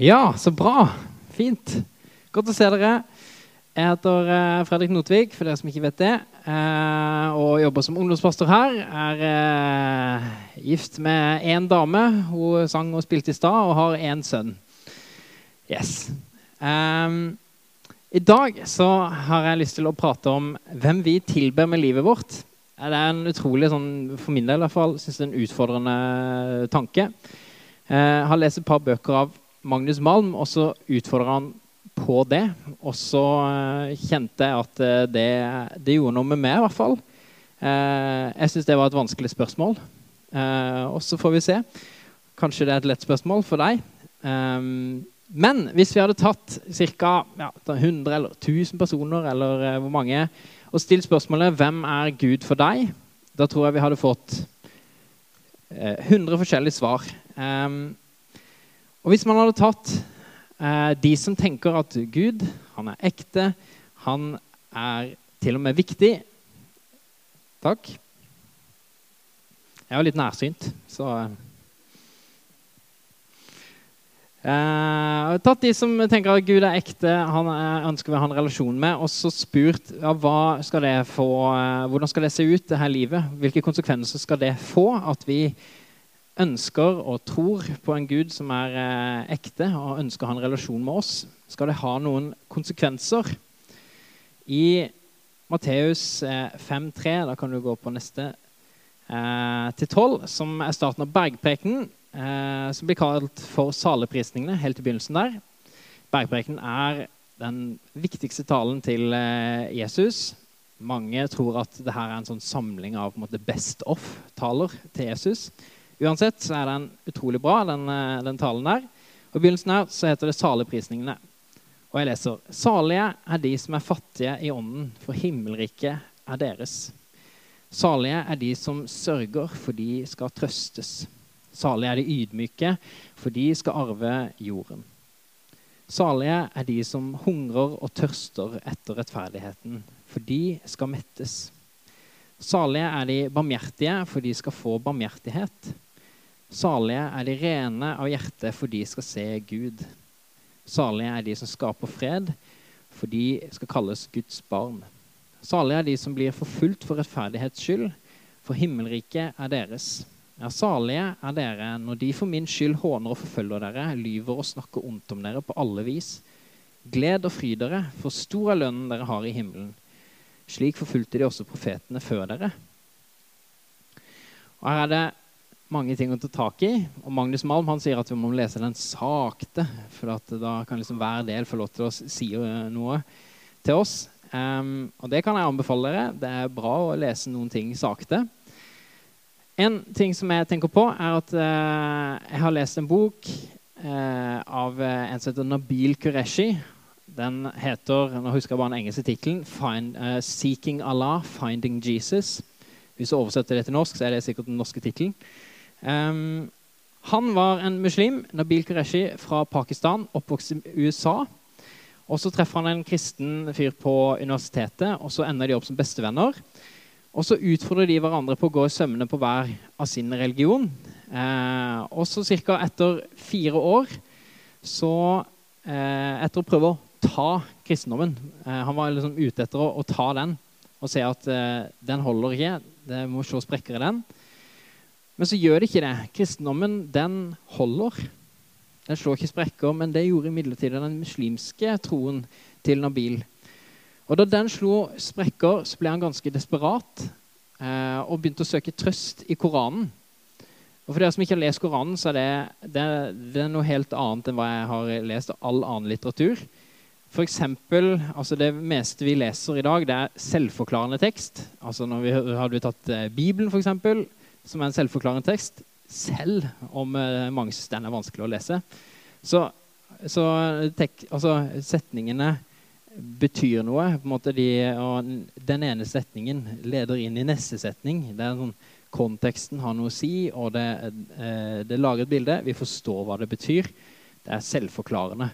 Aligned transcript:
Ja, 0.00 0.32
så 0.36 0.48
bra. 0.50 0.86
Fint. 1.36 1.74
Godt 2.32 2.48
å 2.48 2.54
se 2.56 2.64
dere. 2.72 3.02
Jeg 3.76 3.84
heter 3.84 4.28
eh, 4.32 4.60
Fredrik 4.64 4.92
Notvik, 4.94 5.34
for 5.36 5.44
dere 5.44 5.58
som 5.60 5.68
ikke 5.68 5.82
vet 5.84 5.98
det. 6.00 6.12
eh, 6.48 7.36
Og 7.36 7.60
jobber 7.60 7.84
som 7.84 7.98
ungdomspastor 8.00 8.48
her. 8.48 8.78
Er 8.80 9.20
eh, 9.28 10.30
gift 10.70 10.96
med 11.04 11.44
én 11.44 11.66
dame. 11.68 12.00
Hun 12.30 12.70
sang 12.72 12.94
og 12.96 13.04
spilte 13.04 13.34
i 13.34 13.36
stad, 13.36 13.52
og 13.52 13.76
har 13.76 13.98
én 14.00 14.22
sønn. 14.24 14.54
Yes. 15.68 16.08
Ehm, 16.64 17.36
I 18.10 18.24
dag 18.24 18.62
så 18.72 18.88
har 19.28 19.50
jeg 19.50 19.60
lyst 19.60 19.76
til 19.82 19.90
å 19.90 19.94
prate 20.00 20.32
om 20.32 20.54
hvem 20.80 21.04
vi 21.04 21.18
tilber 21.20 21.68
med 21.68 21.84
livet 21.84 22.06
vårt. 22.08 22.40
Det 22.80 22.88
er 22.88 22.96
en 23.12 23.20
utrolig, 23.28 23.68
sånn, 23.68 24.16
for 24.16 24.32
min 24.32 24.48
del 24.48 24.62
i 24.62 24.64
hvert 24.64 24.78
fall, 24.78 24.96
synes 24.96 25.20
det 25.20 25.28
er 25.28 25.30
en 25.30 25.44
utfordrende 25.44 26.72
tanke. 26.72 27.10
Jeg 27.92 28.26
har 28.32 28.40
lest 28.40 28.62
et 28.64 28.68
par 28.72 28.80
bøker 28.80 29.20
av 29.26 29.38
Magnus 29.62 30.00
Malm, 30.00 30.32
og 30.34 30.48
så 30.48 30.70
utfordra 30.88 31.36
han 31.36 31.50
på 32.00 32.22
det. 32.28 32.44
Og 32.80 32.96
så 32.96 33.22
eh, 33.44 34.00
kjente 34.00 34.46
jeg 34.46 34.64
at 34.64 34.82
eh, 34.84 35.06
det, 35.10 35.30
det, 35.84 35.98
gjorde 35.98 36.16
noe 36.16 36.28
med 36.32 36.40
meg, 36.40 36.58
i 36.58 36.64
hvert 36.64 36.76
fall. 36.76 36.96
Eh, 37.60 38.26
jeg 38.32 38.52
syns 38.54 38.68
det 38.68 38.78
var 38.80 38.90
et 38.90 38.98
vanskelig 39.00 39.32
spørsmål. 39.34 39.78
og 40.30 41.00
så 41.02 41.18
får 41.18 41.32
vi 41.34 41.40
se. 41.44 41.56
Kanskje 42.38 42.66
det 42.66 42.74
er 42.74 42.82
et 42.82 42.92
lett 42.92 43.02
spørsmål 43.04 43.42
for 43.44 43.60
deg. 43.60 43.80
men 44.22 45.58
hvis 45.74 45.90
vi 45.94 46.00
hadde 46.00 46.14
tatt 46.14 46.58
ca. 46.70 47.24
Ja, 47.38 47.50
100 47.66 48.14
eller 48.14 48.30
1000 48.38 48.78
personer, 48.78 49.26
eller 49.26 49.80
hvor 49.80 49.90
mange, 49.90 50.28
og 50.72 50.80
stilt 50.80 51.04
spørsmålet 51.04 51.52
'Hvem 51.52 51.84
er 51.84 52.10
Gud 52.10 52.46
for 52.46 52.54
deg?', 52.54 52.94
da 53.36 53.46
tror 53.46 53.66
jeg 53.66 53.74
vi 53.74 53.80
hadde 53.80 53.96
fått 53.96 54.46
100 55.70 56.38
forskjellige 56.38 56.78
svar. 56.78 57.02
Um, 57.36 57.96
og 59.00 59.12
hvis 59.12 59.24
man 59.28 59.38
hadde 59.40 59.56
tatt 59.56 59.92
eh, 60.60 60.92
de 61.00 61.12
som 61.16 61.36
tenker 61.38 61.78
at 61.80 61.96
Gud 62.12 62.44
han 62.76 62.92
er 62.92 63.06
ekte, 63.10 63.50
han 64.04 64.34
er 64.70 65.14
til 65.40 65.56
og 65.56 65.64
med 65.64 65.78
viktig 65.78 66.18
Takk. 67.60 67.90
Jeg 69.84 69.98
var 69.98 70.04
litt 70.06 70.16
nærsynt, 70.16 70.70
så 70.88 71.04
eh, 74.40 75.34
Tatt 75.44 75.66
de 75.66 75.72
som 75.76 75.92
tenker 76.08 76.32
at 76.32 76.46
Gud 76.46 76.64
er 76.64 76.78
ekte, 76.78 77.10
han 77.10 77.50
er, 77.52 77.88
ønsker 77.90 78.12
vi 78.12 78.16
å 78.16 78.22
ha 78.22 78.30
en 78.30 78.36
relasjon 78.38 78.80
med, 78.80 78.96
og 78.96 79.12
så 79.12 79.28
spurt 79.34 79.92
ja, 79.92 80.14
skal 80.64 80.88
få, 81.04 81.28
eh, 81.52 81.84
hvordan 81.92 82.12
skal 82.12 82.24
det 82.24 82.32
se 82.32 82.48
ut, 82.48 82.64
det 82.72 82.80
her 82.80 82.92
livet? 82.92 83.28
Hvilke 83.42 83.64
konsekvenser 83.64 84.22
skal 84.22 84.40
det 84.40 84.54
få 84.70 84.94
at 84.96 85.28
vi 85.28 85.42
ønsker 86.40 87.02
og 87.04 87.22
tror 87.28 87.66
på 87.84 87.94
en 87.94 88.08
Gud 88.08 88.32
som 88.34 88.50
er 88.54 88.76
eh, 88.80 89.34
ekte, 89.36 89.68
og 89.76 90.00
ønsker 90.02 90.26
å 90.26 90.30
ha 90.30 90.36
en 90.38 90.44
relasjon 90.44 90.82
med 90.82 91.00
oss, 91.02 91.12
skal 91.50 91.70
det 91.70 91.80
ha 91.82 91.96
noen 92.02 92.30
konsekvenser. 92.52 93.28
I 94.50 94.88
Matteus 95.50 96.22
eh, 96.26 96.52
5,3, 96.68 97.14
da 97.28 97.36
kan 97.38 97.52
du 97.52 97.60
gå 97.62 97.74
på 97.76 97.92
neste, 97.94 98.30
eh, 99.10 99.68
til 99.78 99.88
12, 99.90 100.28
som 100.30 100.60
er 100.64 100.76
starten 100.76 101.06
av 101.06 101.14
bergprekenen, 101.14 101.88
eh, 102.14 102.68
som 102.76 102.90
blir 102.90 102.98
kalt 102.98 103.42
for 103.52 103.74
saleprisningene 103.76 104.58
helt 104.60 104.80
i 104.80 104.86
begynnelsen 104.86 105.18
der. 105.18 105.40
Bergprekenen 106.10 106.62
er 106.62 107.04
den 107.40 107.78
viktigste 107.96 108.44
talen 108.48 108.82
til 108.84 109.12
eh, 109.16 109.70
Jesus. 109.78 110.34
Mange 110.80 111.26
tror 111.32 111.60
at 111.62 111.76
dette 111.76 111.92
er 111.92 112.14
en 112.16 112.26
sånn 112.28 112.40
samling 112.40 112.96
av 112.96 113.14
en 113.14 113.24
måte, 113.24 113.40
best 113.40 113.84
off-taler 113.88 114.72
til 114.96 115.10
Jesus. 115.10 115.50
Uansett 116.00 116.40
så 116.40 116.54
er 116.56 116.68
den 116.70 116.86
utrolig 117.10 117.40
bra, 117.40 117.64
den, 117.68 117.88
eh, 117.88 118.22
den 118.24 118.38
talen 118.40 118.64
der. 118.64 118.86
Og 119.30 119.36
I 119.36 119.42
begynnelsen 119.42 119.72
her 119.74 119.90
så 119.92 120.08
heter 120.08 120.30
det 120.30 120.38
saleprisningene. 120.38 121.18
Og 121.90 122.00
jeg 122.00 122.08
leser 122.08 122.38
Salige 122.54 123.08
er 123.26 123.42
de 123.42 123.50
som 123.58 123.76
er 123.76 123.84
fattige 123.84 124.36
i 124.46 124.50
ånden, 124.50 124.90
for 125.02 125.12
himmelriket 125.12 125.98
er 126.00 126.40
deres. 126.40 126.92
Salige 127.70 128.22
er 128.22 128.38
de 128.38 128.54
som 128.58 128.86
sørger, 128.88 129.50
for 129.50 129.76
de 129.76 130.06
skal 130.06 130.32
trøstes. 130.34 131.04
Salige 131.52 131.90
er 131.90 132.00
de 132.00 132.06
ydmyke, 132.14 132.72
for 133.18 133.34
de 133.34 133.50
skal 133.54 133.76
arve 133.76 134.14
jorden. 134.38 134.84
Salige 135.90 136.40
er 136.54 136.66
de 136.66 136.78
som 136.86 137.12
hungrer 137.26 137.76
og 137.82 137.92
tørster 137.94 138.60
etter 138.62 138.98
rettferdigheten, 138.98 139.82
for 140.06 140.22
de 140.22 140.60
skal 140.64 140.90
mettes. 140.90 141.50
Salige 142.38 142.86
er 142.86 143.04
de 143.10 143.18
barmhjertige, 143.34 143.96
for 144.06 144.22
de 144.24 144.34
skal 144.34 144.54
få 144.54 144.78
barmhjertighet. 144.78 145.74
Salige 146.50 147.02
er 147.14 147.26
de 147.26 147.34
rene 147.38 147.88
av 147.94 148.08
hjerte, 148.10 148.50
for 148.50 148.70
de 148.70 148.82
skal 148.88 149.06
se 149.06 149.24
Gud. 149.46 149.84
Salige 150.66 151.12
er 151.14 151.26
de 151.26 151.34
som 151.38 151.50
skaper 151.50 151.90
fred, 151.90 152.32
for 152.90 153.10
de 153.10 153.38
skal 153.54 153.70
kalles 153.70 154.08
Guds 154.10 154.40
barn. 154.50 154.80
Salige 155.46 155.78
er 155.78 155.86
de 155.86 155.94
som 155.96 156.14
blir 156.16 156.34
forfulgt 156.34 156.82
for 156.86 156.98
rettferdighets 156.98 157.62
skyld, 157.62 157.86
for 158.42 158.58
himmelriket 158.58 159.38
er 159.38 159.52
deres. 159.52 160.02
Ja, 160.40 160.50
salige 160.50 161.04
er 161.14 161.36
dere 161.36 161.70
når 161.78 162.00
de 162.00 162.10
for 162.16 162.26
min 162.26 162.48
skyld 162.50 162.80
håner 162.82 163.14
og 163.14 163.20
forfølger 163.20 163.62
dere, 163.62 163.94
lyver 163.94 164.42
og 164.42 164.48
snakker 164.48 164.86
ondt 164.88 165.14
om 165.14 165.22
dere 165.22 165.44
på 165.44 165.54
alle 165.60 165.86
vis. 165.86 166.16
Gled 166.90 167.28
og 167.28 167.34
fry 167.36 167.52
dere, 167.60 167.84
for 168.00 168.10
stor 168.10 168.54
er 168.54 168.62
lønnen 168.64 168.90
dere 168.90 169.06
har 169.06 169.28
i 169.28 169.34
himmelen. 169.36 169.70
Slik 170.50 170.80
forfulgte 170.80 171.20
de 171.20 171.28
også 171.28 171.46
profetene 171.46 172.02
før 172.02 172.26
dere. 172.32 172.50
Og 174.60 174.66
her 174.66 174.82
er 174.82 174.90
det 174.90 175.04
mange 175.70 175.94
ting 175.98 176.10
å 176.12 176.18
ta 176.18 176.28
tak 176.30 176.64
i. 176.66 176.72
Og 177.04 177.12
Magnus 177.14 177.44
Malm 177.46 177.68
han 177.70 177.80
sier 177.82 178.00
at 178.00 178.10
vi 178.10 178.18
må 178.18 178.32
lese 178.34 178.62
den 178.62 178.74
sakte, 178.78 179.64
for 179.94 180.18
da 180.40 180.54
kan 180.66 180.80
liksom 180.80 180.98
hver 181.00 181.22
del 181.28 181.46
få 181.48 181.60
lov 181.60 181.70
til 181.74 181.86
å 181.86 181.92
si 181.94 182.32
noe 182.74 183.00
til 183.62 183.78
oss. 183.78 183.94
Um, 184.30 184.90
og 185.02 185.10
det 185.10 185.24
kan 185.26 185.38
jeg 185.38 185.50
anbefale 185.50 185.90
dere. 185.90 186.04
Det 186.22 186.34
er 186.42 186.52
bra 186.54 186.74
å 186.88 186.98
lese 186.98 187.30
noen 187.32 187.50
ting 187.50 187.72
sakte. 187.78 188.24
En 189.60 189.80
ting 189.94 190.14
som 190.16 190.30
jeg 190.32 190.48
tenker 190.50 190.70
på, 190.72 190.86
er 190.90 191.16
at 191.18 191.32
uh, 191.34 192.18
jeg 192.30 192.42
har 192.44 192.54
lest 192.54 192.80
en 192.80 192.90
bok 192.90 193.26
uh, 193.84 194.38
av 194.46 194.78
uh, 194.78 195.10
en 195.10 195.20
som 195.20 195.32
heter 195.32 195.48
Nabil 195.50 195.98
Qureshi. 196.00 196.54
Den 197.10 197.42
heter 197.58 198.14
nå 198.22 198.32
husker 198.32 198.54
jeg 198.54 198.60
bare 198.60 198.70
den 198.70 198.84
engelske 198.84 199.02
tittelen, 199.04 199.42
'Seeking 200.22 200.78
Allah, 200.80 201.26
Finding 201.26 201.82
Jesus'. 201.82 202.38
Hvis 202.96 203.10
du 203.10 203.16
oversetter 203.16 203.56
det 203.56 203.64
til 203.66 203.74
norsk, 203.74 203.96
så 203.96 204.06
er 204.06 204.14
det 204.14 204.22
sikkert 204.22 204.46
den 204.46 204.60
norske 204.60 204.80
tittelen. 204.80 205.14
Um, 205.80 206.50
han 207.10 207.30
var 207.34 207.62
en 207.64 207.78
muslim, 207.80 208.24
Nabil 208.36 208.64
Qureshi, 208.68 209.06
fra 209.18 209.44
Pakistan, 209.48 210.04
oppvokst 210.12 210.52
i 210.58 210.86
USA. 210.86 211.24
Og 212.10 212.18
Så 212.20 212.32
treffer 212.34 212.60
han 212.60 212.72
en 212.72 212.84
kristen 212.84 213.48
fyr 213.54 213.70
på 213.70 214.18
universitetet, 214.20 214.98
og 215.00 215.12
så 215.14 215.24
ender 215.28 215.48
de 215.48 215.56
opp 215.56 215.64
som 215.64 215.78
bestevenner. 215.78 216.36
Og 217.14 217.24
Så 217.24 217.38
utfordrer 217.38 217.86
de 217.86 217.98
hverandre 218.02 218.36
på 218.36 218.50
å 218.50 218.54
gå 218.54 218.66
i 218.66 218.74
sømmene 218.74 219.08
på 219.08 219.18
hver 219.18 219.48
av 219.78 219.86
sin 219.86 220.12
religion. 220.12 220.68
Eh, 221.10 221.80
og 221.90 222.06
så 222.06 222.22
ca. 222.44 222.60
etter 222.62 223.02
fire 223.16 223.58
år, 223.58 223.86
så 224.62 225.24
eh, 225.64 226.22
etter 226.22 226.42
å 226.42 226.46
prøve 226.46 226.70
å 226.70 226.78
ta 227.00 227.40
kristendommen 227.64 228.12
eh, 228.44 228.60
Han 228.66 228.76
var 228.76 228.92
liksom 228.92 229.16
ute 229.16 229.42
etter 229.42 229.58
å, 229.58 229.70
å, 229.80 229.82
ta 229.82 230.12
den 230.20 230.36
og 230.80 230.88
se 230.92 231.02
at 231.04 231.26
eh, 231.28 231.68
den 231.80 232.00
holder 232.04 232.36
ikke. 232.36 232.52
Det 232.88 233.00
må 233.10 233.24
se 233.26 233.40
sprekker 233.42 233.76
i 233.76 233.82
den. 233.82 234.02
Men 235.20 235.28
så 235.28 235.36
gjør 235.36 235.60
det 235.60 235.68
ikke 235.68 235.82
det. 235.84 235.96
Kristendommen 236.16 236.78
den 236.88 237.16
holder. 237.58 237.92
Den 238.86 238.96
slår 238.96 239.18
ikke 239.18 239.28
sprekker, 239.28 239.74
men 239.76 239.92
det 239.92 240.06
gjorde 240.06 240.30
imidlertid 240.30 240.72
den 240.72 240.94
muslimske 240.96 241.74
troen 241.84 242.22
til 242.64 242.80
Nabil. 242.80 243.18
Og 244.08 244.16
Da 244.16 244.24
den 244.24 244.48
slo 244.48 244.88
sprekker, 244.96 245.66
så 245.68 245.76
ble 245.78 245.92
han 245.92 246.00
ganske 246.00 246.32
desperat 246.32 247.04
eh, 247.04 248.00
og 248.00 248.16
begynte 248.16 248.46
å 248.46 248.48
søke 248.48 248.72
trøst 248.72 249.26
i 249.28 249.36
Koranen. 249.36 249.90
Og 250.88 250.94
For 250.94 251.02
dere 251.02 251.12
som 251.12 251.22
ikke 251.22 251.36
har 251.36 251.42
lest 251.44 251.60
Koranen, 251.60 252.00
så 252.00 252.10
er 252.10 252.16
det, 252.16 252.72
det, 252.72 252.86
det 253.36 253.44
er 253.44 253.52
noe 253.52 253.68
helt 253.68 253.92
annet 253.92 254.32
enn 254.32 254.40
hva 254.40 254.48
jeg 254.48 254.70
har 254.72 255.06
lest 255.12 255.34
av 255.34 255.38
all 255.52 255.60
annen 255.60 255.92
litteratur. 255.92 256.40
For 257.12 257.26
eksempel, 257.26 257.92
altså 258.16 258.40
Det 258.40 258.54
meste 258.56 259.04
vi 259.04 259.18
leser 259.20 259.60
i 259.60 259.66
dag, 259.68 259.84
det 259.84 260.00
er 260.00 260.16
selvforklarende 260.16 260.98
tekst. 260.98 261.44
Altså 261.60 261.84
når 261.84 262.08
vi 262.08 262.16
Hadde 262.16 262.56
vi 262.56 262.64
tatt 262.64 262.88
eh, 262.88 263.12
Bibelen, 263.12 263.52
for 263.52 263.60
eksempel, 263.60 264.08
som 264.44 264.60
er 264.60 264.70
en 264.70 264.76
selvforklarende 264.76 265.26
tekst, 265.26 265.62
selv 265.90 266.46
om 266.70 266.94
eh, 266.96 267.30
mange 267.34 267.54
syns 267.54 267.72
den 267.72 267.88
er 267.88 267.94
vanskelig 267.94 268.26
å 268.26 268.30
lese. 268.30 268.60
Så, 269.22 269.44
så 270.06 270.24
tek, 270.78 271.06
altså, 271.10 271.34
setningene 271.64 272.34
betyr 272.96 273.64
noe. 273.66 273.98
de, 274.32 274.48
Den 275.46 275.66
ene 275.66 275.86
setningen 275.86 276.44
leder 276.64 277.00
inn 277.00 277.18
i 277.18 277.26
neste 277.26 277.58
setning. 277.60 278.10
Det 278.16 278.26
er 278.26 278.38
sånn, 278.38 278.54
Konteksten 278.90 279.60
har 279.62 279.76
noe 279.78 279.86
å 279.86 279.94
si, 279.94 280.32
og 280.34 280.50
det, 280.56 280.66
eh, 281.14 281.60
det 281.62 281.78
lager 281.78 282.02
et 282.02 282.10
bilde. 282.10 282.40
Vi 282.42 282.56
forstår 282.58 283.04
hva 283.06 283.20
det 283.20 283.28
betyr. 283.30 283.68
Det 284.26 284.32
er 284.34 284.42
selvforklarende. 284.42 285.28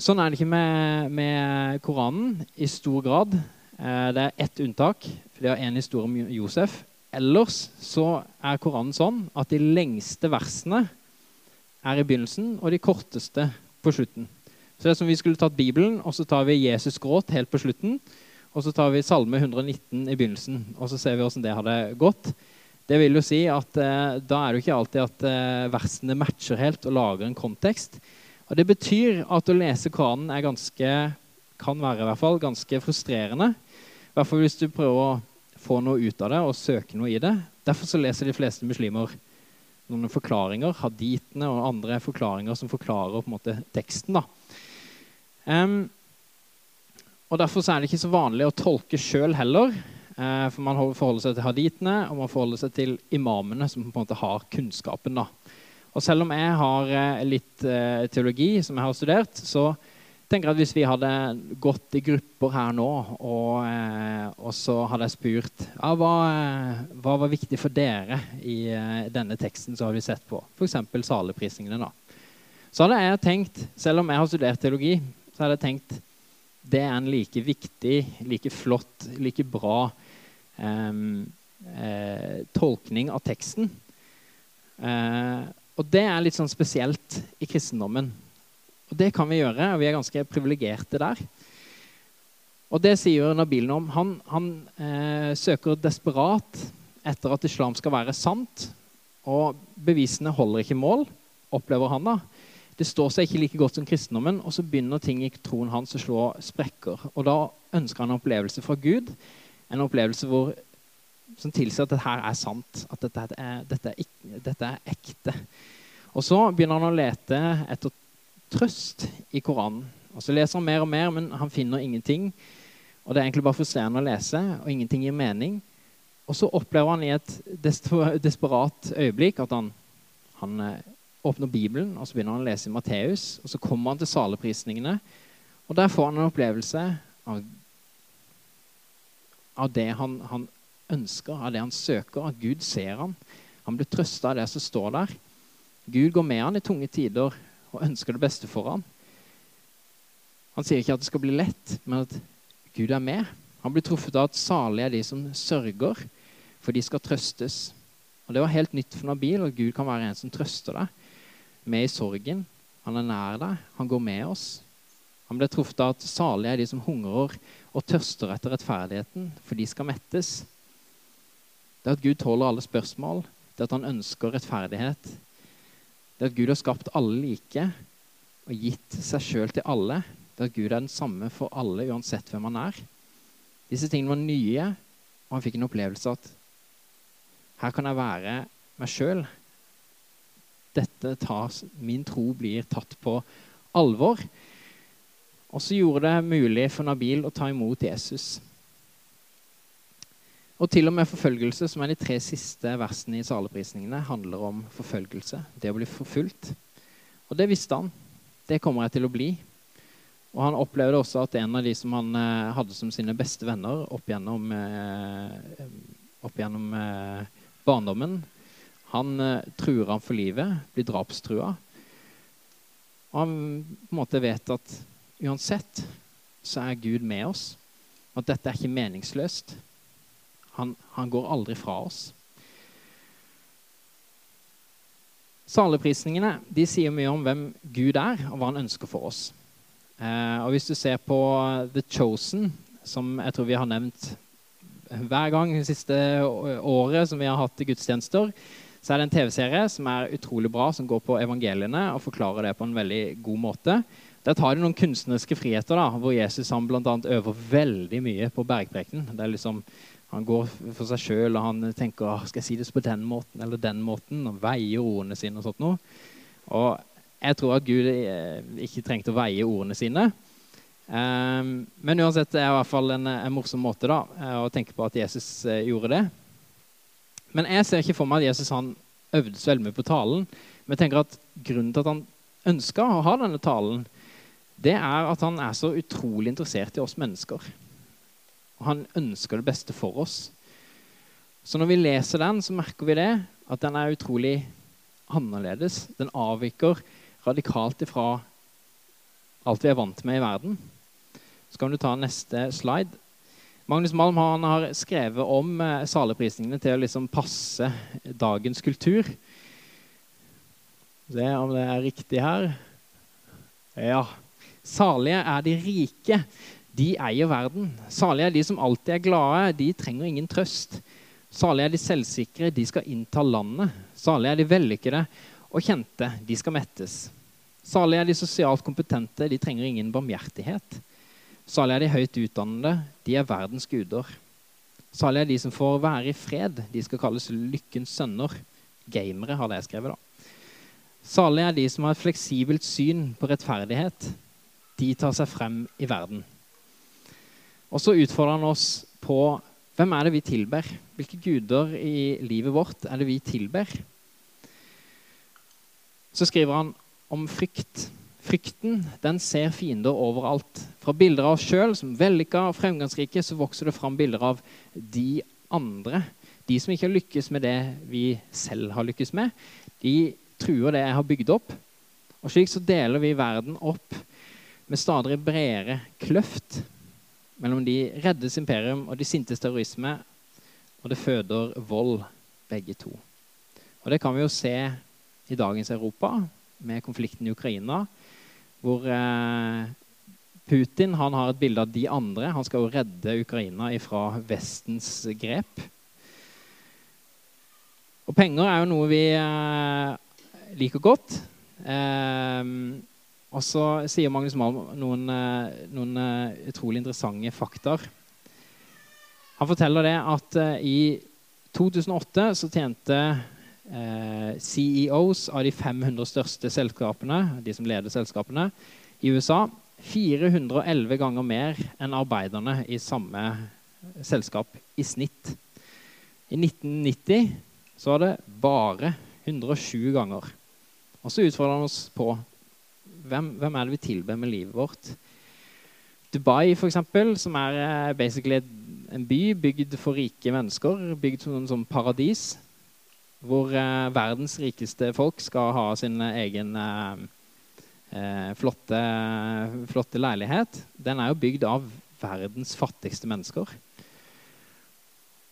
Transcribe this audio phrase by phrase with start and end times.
[0.00, 3.36] Sånn er det ikke med, med Koranen i stor grad.
[3.76, 5.04] Eh, det er ett unntak.
[5.34, 6.80] for Det er en historie om Josef.
[7.14, 10.84] Ellers så er Koranen sånn at de lengste versene
[11.84, 13.48] er i begynnelsen, og de korteste
[13.84, 14.26] på slutten.
[14.74, 17.50] Så det er som vi skulle tatt Bibelen, og så tar vi Jesus gråt helt
[17.52, 17.98] på slutten.
[18.54, 21.76] Og så tar vi Salme 119 i begynnelsen, og så ser vi hvordan det hadde
[21.98, 22.30] gått.
[22.86, 26.16] Det vil jo si at eh, Da er det jo ikke alltid at eh, versene
[26.20, 27.96] matcher helt og lager en kontekst.
[28.50, 30.90] Og Det betyr at å lese Koranen er ganske,
[31.60, 33.54] kan være i hvert fall, ganske frustrerende.
[33.54, 35.14] I hvert fall hvis du prøver å
[35.64, 37.32] få noe ut av det og søke noe i det.
[37.64, 39.12] Derfor så leser de fleste muslimer
[39.92, 44.16] noen forklaringer, haditene og andre forklaringer som forklarer på en måte teksten.
[44.16, 44.24] da.
[45.44, 45.90] Um,
[47.28, 49.74] og Derfor er det ikke så vanlig å tolke sjøl heller.
[50.14, 53.90] Uh, for man forholder seg til haditene og man forholder seg til imamene, som på
[53.90, 55.18] en måte har kunnskapen.
[55.20, 55.26] da.
[55.94, 59.68] Og Selv om jeg har eh, litt uh, teologi, som jeg har studert, så
[60.30, 61.08] tenker at hvis vi hadde
[61.62, 62.88] gått i grupper her nå,
[63.18, 66.14] og, eh, og så hadde jeg spurt ja, hva,
[66.92, 70.78] hva, var viktig for dere i eh, denne teksten, så har vi sett på f.eks.
[71.06, 71.78] saleprisningene.
[71.84, 71.92] da.
[72.74, 74.96] Så hadde jeg tenkt, selv om jeg har studert teologi,
[75.34, 75.96] så hadde jeg tenkt
[76.64, 79.90] det er en like viktig, like flott, like bra
[80.56, 80.92] eh,
[81.76, 83.68] eh, tolkning av teksten.
[84.80, 85.44] Eh,
[85.74, 88.12] og det er litt sånn spesielt i kristendommen.
[88.92, 91.20] Og det kan vi gjøre, og vi er ganske privilegerte der.
[92.74, 93.86] Og det sier Nabil om.
[93.94, 94.48] Han, han
[94.82, 96.64] eh, søker desperat
[97.06, 98.68] etter at islam skal være sant,
[99.28, 101.06] og bevisene holder ikke mål,
[101.54, 102.18] opplever han da.
[102.74, 105.94] Det står seg ikke like godt som kristendommen, og så begynner ting i troen hans
[105.94, 107.08] å slå sprekker.
[107.14, 107.36] Og da
[107.76, 109.12] ønsker han en opplevelse fra Gud,
[109.70, 110.50] en opplevelse hvor,
[111.38, 114.08] som tilsier at dette her er sant, at dette er, dette er,
[114.48, 115.36] dette er ekte.
[116.14, 117.40] Og så begynner han å lete
[117.70, 117.94] etter
[118.54, 119.84] trøst i Koranen.
[120.14, 122.32] Og Så leser han mer og mer, men han finner ingenting.
[123.04, 125.60] Og Det er egentlig bare frustrerende å lese, og ingenting gir mening.
[126.26, 127.32] Og så opplever han i et
[128.22, 129.72] desperat øyeblikk at han,
[130.40, 130.86] han eh,
[131.24, 133.26] åpner Bibelen og så begynner han å lese i Matteus.
[133.44, 134.98] Og så kommer han til saleprisningene,
[135.68, 136.84] og der får han en opplevelse
[137.28, 137.42] av,
[139.56, 140.48] av det han, han,
[140.92, 142.28] ønsker, av det han søker.
[142.28, 143.14] At Gud ser han.
[143.64, 145.14] Han blir trøsta av det som står der.
[145.84, 147.32] Gud går med han i tunge tider
[147.74, 148.84] og ønsker det beste for ham.
[150.54, 152.14] Han sier ikke at det skal bli lett, men at
[152.74, 153.26] Gud er med.
[153.64, 156.04] Han blir truffet av at salige er de som sørger,
[156.62, 157.72] for de skal trøstes.
[158.26, 161.02] Og Det var helt nytt for Nabil at Gud kan være en som trøster deg
[161.64, 162.44] med i sorgen.
[162.84, 163.60] Han er nær deg.
[163.78, 164.46] Han går med oss.
[165.28, 167.36] Han ble truffet av at salige er de som hungrer
[167.74, 170.44] og tørster etter rettferdigheten, for de skal mettes.
[171.82, 173.24] Det er at Gud tåler alle spørsmål.
[173.56, 175.08] Det er at han ønsker rettferdighet.
[176.18, 177.68] Det at Gud har skapt alle like
[178.44, 180.02] og gitt seg sjøl til alle.
[180.36, 182.80] Det at Gud er den samme for alle, uansett hvem han er.
[183.70, 184.66] Disse tingene var nye,
[185.28, 186.28] og han fikk en opplevelse at
[187.62, 188.34] her kan jeg være
[188.82, 189.24] meg sjøl
[190.74, 193.20] dette tas, min tro blir tatt på
[193.78, 194.18] alvor.
[195.54, 198.40] Og så gjorde det mulig for Nabil å ta imot Jesus.
[200.64, 204.62] Og til og med forfølgelse, som er de tre siste versene i saleprisningene, handler om
[204.72, 205.42] forfølgelse.
[205.60, 206.54] Det å bli forfulgt.
[207.28, 207.90] Og det visste han.
[208.48, 209.26] Det kommer jeg til å bli.
[210.32, 213.44] Og han opplevde også at en av de som han eh, hadde som sine beste
[213.44, 215.68] venner opp gjennom, eh,
[216.24, 218.22] opp gjennom eh, barndommen,
[218.94, 221.48] han uh, truer ham for livet, blir drapstrua.
[223.10, 223.32] Og han
[223.66, 224.74] på en måte vet at
[225.18, 225.80] uansett
[226.46, 227.56] så er Gud med oss.
[228.14, 229.56] Og at dette er ikke meningsløst.
[230.58, 232.08] Han, han går aldri fra oss.
[235.50, 239.26] Saleprisningene de sier mye om hvem Gud er, og hva han ønsker for oss.
[240.00, 241.18] Eh, og Hvis du ser på
[241.74, 242.52] The Chosen,
[242.84, 244.14] som jeg tror vi har nevnt
[244.84, 248.30] hver gang det siste året som vi har hatt gudstjenester,
[248.84, 252.50] så er det en TV-serie som er utrolig bra, som går på evangeliene og forklarer
[252.50, 253.78] det på en veldig god måte.
[254.24, 258.28] Der tar de noen kunstneriske friheter, da, hvor Jesus han blant annet øver veldig mye
[258.32, 259.10] på bergprekenen.
[259.12, 259.62] Det er liksom,
[260.14, 263.42] Han går for seg sjøl og han tenker skal jeg si det på den måten
[263.42, 265.40] eller den måten, og veier ordene sine.
[265.40, 265.78] Og sånt noe.
[266.54, 266.78] Og
[267.24, 270.10] jeg tror at Gud eh, ikke trengte å veie ordene sine.
[270.84, 274.50] Um, men uansett det er i hvert fall en, en morsom måte da, eh, å
[274.52, 276.02] tenke på at Jesus uh, gjorde det.
[277.32, 278.74] Men jeg ser ikke for meg at Jesus han
[279.16, 280.26] øvde så veldig mye på talen.
[280.64, 281.16] Men jeg tenker at
[281.48, 282.04] grunnen til at han
[282.52, 283.86] ønska å ha denne talen,
[284.60, 287.42] det er at han er så utrolig interessert i oss mennesker.
[288.64, 290.30] Og han ønsker det beste for oss.
[291.44, 293.10] Så når vi leser den, så merker vi det,
[293.52, 294.38] at den er utrolig
[295.12, 295.82] annerledes.
[295.98, 296.80] Den avviker
[297.26, 298.22] radikalt ifra
[299.44, 300.56] alt vi er vant med i verden.
[301.52, 302.96] Så kan du ta neste slide.
[303.68, 307.68] Magnus Malm har skrevet om eh, saleprisningene til å liksom passe
[308.04, 309.04] dagens kultur.
[311.12, 312.50] Se om det er riktig her.
[313.76, 314.06] Ja.
[314.64, 316.22] Salige er de rike.
[316.74, 317.68] De eier verden.
[317.92, 319.56] Salige er de som alltid er glade.
[319.60, 320.80] De trenger ingen trøst.
[321.30, 322.50] Salige er de selvsikre.
[322.54, 323.70] De skal innta landet.
[323.94, 325.04] Salige er de vellykkede
[325.54, 326.10] og kjente.
[326.26, 326.96] De skal mettes.
[327.64, 329.30] Salige er de sosialt kompetente.
[329.30, 330.80] De trenger ingen barmhjertighet.
[331.46, 332.74] Salige er de høyt utdannede.
[333.06, 334.10] De er verdens guder.
[334.94, 336.58] Salige er de som får være i fred.
[336.74, 338.34] De skal kalles lykkens sønner.
[338.90, 340.30] Gamere har jeg skrevet, da.
[341.04, 344.10] Salige er de som har et fleksibelt syn på rettferdighet.
[344.80, 346.24] De tar seg frem i verden.
[347.74, 349.18] Og så utfordrer han oss på
[349.74, 350.66] hvem er det vi tilber.
[350.94, 353.66] Hvilke guder i livet vårt er det vi tilber?
[356.14, 356.70] Så skriver han
[357.10, 357.88] om frykt.
[358.24, 360.62] Frykten den ser fiender overalt.
[360.80, 364.44] Fra bilder av oss sjøl som vellykka og fremgangsrike så vokser det fram bilder av
[364.72, 366.04] de andre.
[366.46, 367.58] De som ikke har lykkes med det
[367.90, 369.34] vi selv har lykkes med.
[369.82, 371.56] De truer det jeg har bygd opp.
[372.22, 373.98] Og slik så deler vi verden opp
[374.70, 376.62] med stadig bredere kløft
[377.44, 379.98] mellom de reddes imperium og de sintes terrorisme,
[380.80, 382.00] og det føder vold,
[382.48, 382.92] begge to.
[383.84, 384.72] Og Det kan vi jo se
[385.28, 386.22] i dagens Europa,
[386.64, 387.82] med konflikten i Ukraina,
[388.64, 389.66] hvor eh,
[390.48, 392.30] Putin han har et bilde av de andre.
[392.32, 394.88] Han skal jo redde Ukraina fra Vestens
[395.20, 395.60] grep.
[398.08, 399.92] Og penger er jo noe vi eh,
[400.56, 401.18] liker godt.
[401.64, 402.40] Eh,
[403.34, 407.74] og så sier Magnus Malm noen, eh, noen uh, utrolig interessante fakta.
[409.40, 411.00] Han forteller det at uh, i
[411.54, 413.00] 2008 så tjente
[414.44, 418.50] CEOs av de 500 største selskapene, de som leder selskapene,
[419.00, 419.46] i USA
[419.88, 423.22] 411 ganger mer enn arbeiderne i samme
[424.04, 425.32] selskap i snitt.
[426.28, 427.32] I 1990
[427.80, 428.12] så var det
[428.44, 428.92] bare
[429.24, 430.28] 107 ganger.
[431.00, 432.12] Og så utfordrer han oss på
[433.04, 434.94] hvem, hvem, er det vi tilber med livet vårt.
[436.14, 438.40] Dubai, for eksempel, som er eh, basically
[438.94, 442.34] en by bygd for rike mennesker, bygd som en sånn paradis,
[443.24, 447.04] hvor eh, verdens rikeste folk skal ha sin egen eh,
[447.98, 448.80] eh, flotte,
[449.72, 450.62] flotte leilighet.
[450.76, 451.66] Den er jo bygd av
[452.04, 453.50] verdens fattigste mennesker.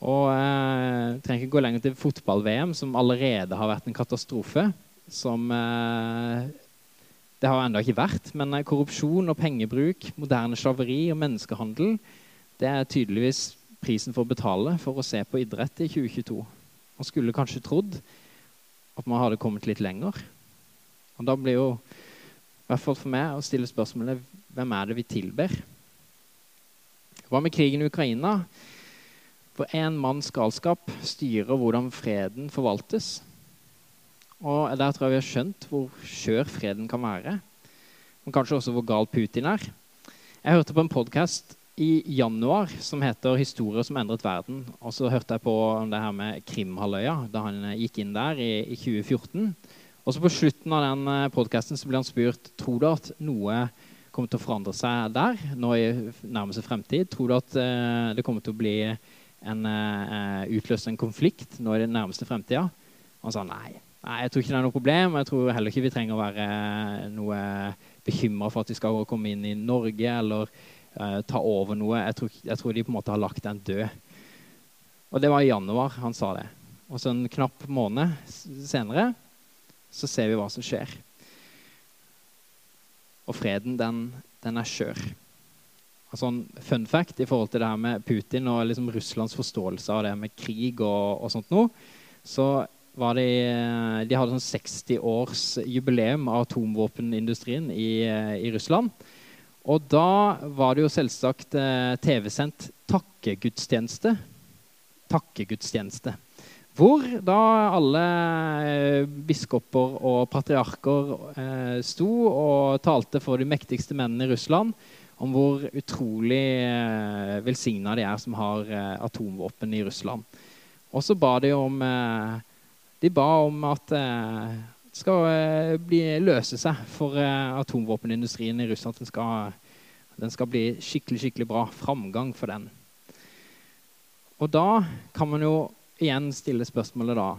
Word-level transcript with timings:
Og 0.02 0.32
eh, 0.34 1.20
trenger 1.22 1.44
ikke 1.44 1.54
gå 1.56 1.62
lenger 1.62 1.84
til 1.84 1.98
fotball-VM, 1.98 2.74
som 2.74 2.96
allerede 2.98 3.58
har 3.58 3.70
vært 3.70 3.86
en 3.86 3.96
katastrofe. 3.96 4.66
Som 5.12 5.50
eh, 5.54 6.50
det 7.42 7.50
har 7.50 7.64
ennå 7.64 7.82
ikke 7.82 7.98
vært. 7.98 8.30
Men 8.38 8.54
eh, 8.54 8.66
korrupsjon 8.66 9.32
og 9.32 9.38
pengebruk, 9.38 10.12
moderne 10.20 10.58
slaveri 10.58 11.04
og 11.10 11.18
menneskehandel 11.24 11.96
det 12.62 12.68
er 12.70 12.86
tydeligvis 12.86 13.56
prisen 13.82 14.14
for 14.14 14.22
å 14.22 14.30
betale 14.30 14.76
for 14.78 14.94
å 14.94 15.02
se 15.02 15.18
på 15.26 15.40
idrett 15.42 15.82
i 15.82 15.88
2022. 15.90 16.38
Man 16.98 17.08
skulle 17.08 17.34
kanskje 17.34 17.62
trodd 17.64 17.96
at 18.94 19.08
man 19.08 19.18
hadde 19.18 19.40
kommet 19.42 19.66
litt 19.66 19.82
lenger. 19.82 20.14
Og 21.18 21.26
da 21.26 21.34
blir 21.34 21.56
jo, 21.56 21.66
i 21.74 22.68
hvert 22.70 22.84
fall 22.84 22.98
for 22.98 23.10
meg, 23.10 23.34
å 23.34 23.42
stille 23.42 23.66
spørsmålet 23.66 24.22
hvem 24.54 24.76
er 24.76 24.86
det 24.88 24.98
vi 25.00 25.06
tilber? 25.16 25.56
Hva 27.26 27.40
med 27.42 27.54
krigen 27.54 27.82
i 27.82 27.88
Ukraina? 27.90 28.36
For 29.56 29.68
én 29.74 29.98
manns 29.98 30.30
galskap 30.32 30.94
styrer 31.02 31.58
hvordan 31.58 31.90
freden 31.92 32.52
forvaltes. 32.52 33.18
Og 34.42 34.74
der 34.74 34.90
tror 34.90 35.06
jeg 35.06 35.12
vi 35.12 35.20
har 35.20 35.26
skjønt 35.28 35.66
hvor 35.70 36.02
skjør 36.02 36.48
freden 36.50 36.88
kan 36.90 37.02
være. 37.02 37.36
Men 38.24 38.34
kanskje 38.34 38.56
også 38.58 38.72
hvor 38.74 38.82
gal 38.86 39.06
Putin 39.06 39.46
er. 39.46 39.62
Jeg 40.42 40.56
hørte 40.56 40.74
på 40.74 40.82
en 40.82 40.90
podkast 40.90 41.54
i 41.78 42.02
januar 42.18 42.66
som 42.82 43.02
heter 43.02 43.38
'Historier 43.38 43.86
som 43.86 43.96
endret 43.96 44.24
verden'. 44.24 44.66
Og 44.80 44.92
så 44.92 45.08
hørte 45.08 45.34
jeg 45.34 45.42
på 45.42 45.54
det 45.90 46.00
her 46.00 46.10
med 46.10 46.42
Krimhalvøya, 46.44 47.28
da 47.32 47.38
han 47.46 47.78
gikk 47.78 47.98
inn 47.98 48.12
der 48.12 48.34
i, 48.34 48.66
i 48.66 48.76
2014. 48.76 49.54
Og 50.04 50.14
så 50.14 50.20
på 50.20 50.28
slutten 50.28 50.72
av 50.72 50.82
den 50.90 51.06
eh, 51.06 51.30
podkasten 51.30 51.78
ble 51.86 52.00
han 52.00 52.04
spurt 52.04 52.50
tror 52.58 52.80
du 52.80 52.86
at 52.90 53.12
noe 53.20 53.68
kommer 54.10 54.28
til 54.28 54.40
å 54.40 54.42
forandre 54.42 54.74
seg 54.74 55.14
der 55.14 55.38
nå 55.54 55.70
i 55.78 55.86
nærmeste 56.26 56.66
fremtid. 56.66 57.08
Tror 57.08 57.28
du 57.28 57.36
at 57.36 57.54
uh, 57.56 58.12
det 58.12 58.24
kommer 58.26 58.42
til 58.42 58.52
å 58.52 58.58
bli 58.58 58.74
en, 58.90 59.62
uh, 59.64 60.44
utløst 60.50 60.90
en 60.90 60.98
konflikt 61.00 61.56
nå 61.60 61.78
i 61.78 61.80
den 61.86 61.94
nærmeste 61.94 62.26
fremtida? 62.28 62.66
Han 63.22 63.32
sa 63.32 63.46
nei. 63.46 63.91
Nei. 64.04 64.18
Jeg 64.24 64.32
tror 64.32 64.42
ikke 64.42 64.52
det 64.52 64.58
er 64.58 64.66
noe 64.66 64.74
problem. 64.74 65.18
Jeg 65.20 65.28
tror 65.30 65.50
heller 65.54 65.72
ikke 65.72 65.84
vi 65.86 65.92
trenger 65.94 66.16
å 66.16 66.22
være 66.22 66.46
noe 67.14 67.40
bekymra 68.06 68.50
for 68.52 68.64
at 68.64 68.72
de 68.72 68.78
skal 68.78 69.02
komme 69.08 69.32
inn 69.32 69.44
i 69.48 69.56
Norge 69.58 70.16
eller 70.18 70.50
uh, 70.50 71.20
ta 71.26 71.40
over 71.40 71.78
noe. 71.78 72.00
Jeg 72.02 72.18
tror, 72.18 72.34
jeg 72.50 72.60
tror, 72.60 72.74
de 72.74 72.84
på 72.86 72.92
en 72.92 72.98
måte 72.98 73.14
har 73.14 73.22
lagt 73.22 73.44
den 73.46 73.62
død. 73.62 73.86
Og 75.12 75.22
det 75.22 75.30
var 75.32 75.44
i 75.44 75.50
januar 75.50 75.98
han 76.02 76.16
sa 76.16 76.32
det. 76.38 76.46
Og 76.92 77.00
så 77.00 77.12
en 77.12 77.24
knapp 77.32 77.66
måned 77.72 78.12
senere 78.28 79.12
så 79.92 80.08
ser 80.08 80.30
vi 80.30 80.36
hva 80.40 80.48
som 80.52 80.64
skjer. 80.64 80.88
Og 83.28 83.36
freden, 83.36 83.76
den, 83.80 84.06
den 84.44 84.60
er 84.60 84.68
skjør. 84.68 84.98
Altså 86.12 86.28
en 86.28 86.42
fun 86.60 86.84
fact 86.88 87.20
i 87.24 87.26
forhold 87.28 87.52
til 87.52 87.62
det 87.62 87.68
her 87.70 87.80
med 87.80 88.04
Putin 88.04 88.48
og 88.52 88.66
liksom 88.68 88.90
Russlands 88.92 89.36
forståelse 89.36 89.92
av 89.94 90.02
det 90.04 90.12
med 90.20 90.34
krig 90.36 90.80
og, 90.84 91.22
og 91.24 91.32
sånt 91.32 91.52
noe, 91.52 91.70
så 92.24 92.66
var 92.98 93.16
det 93.16 93.28
De 94.08 94.16
hadde 94.18 94.34
sånn 94.34 94.44
60 94.44 94.98
års 95.00 95.44
jubileum 95.64 96.28
av 96.28 96.46
atomvåpenindustrien 96.46 97.70
i, 97.72 98.04
i, 98.38 98.50
Russland. 98.52 98.92
Og 99.62 99.84
da 99.88 100.38
var 100.58 100.74
det 100.74 100.84
jo 100.84 100.90
selvsagt 100.92 101.54
eh, 101.54 101.94
TV-sendt 102.02 102.68
takkegudstjeneste. 102.90 104.16
Takkegudstjeneste. 105.12 106.16
Hvor 106.76 107.04
da 107.24 107.38
alle 107.76 108.02
eh, 108.66 109.10
biskoper 109.28 109.98
og 110.00 110.24
patriarker 110.32 111.14
eh, 111.36 111.78
sto 111.84 112.10
og 112.26 112.82
talte 112.84 113.20
for 113.22 113.38
de 113.38 113.48
mektigste 113.48 113.96
mennene 113.96 114.26
i 114.26 114.32
Russland 114.32 114.74
om 115.22 115.34
hvor 115.36 115.66
utrolig 115.70 116.44
eh, 116.66 117.36
velsigna 117.46 117.94
de 117.94 118.06
er 118.08 118.18
som 118.18 118.34
har 118.34 118.66
eh, 118.66 118.96
atomvåpen 119.04 119.76
i 119.76 119.84
Russland. 119.86 120.24
Og 120.92 121.04
så 121.04 121.14
ba 121.14 121.36
de 121.44 121.52
om 121.54 121.76
eh, 121.86 122.40
de 123.02 123.10
ba 123.10 123.26
om 123.42 123.64
at 123.66 123.92
eh, 123.98 124.58
det 124.92 125.00
skal 125.00 125.24
eh, 125.26 125.74
bli, 125.82 126.02
løse 126.22 126.58
seg 126.60 126.84
for 126.92 127.18
eh, 127.18 127.54
atomvåpenindustrien 127.58 128.60
i 128.62 128.68
Russland. 128.70 129.00
Den 129.00 129.10
skal, 129.10 129.56
den 130.22 130.30
skal 130.30 130.50
bli 130.50 130.64
skikkelig, 130.78 131.24
skikkelig 131.24 131.48
bra. 131.50 131.64
Framgang 131.66 132.30
for 132.36 132.52
den. 132.52 132.68
Og 134.38 134.50
da 134.54 134.84
kan 135.14 135.30
man 135.32 135.42
jo 135.42 135.56
igjen 136.02 136.30
stille 136.34 136.66
spørsmålet 136.66 137.18
da 137.18 137.30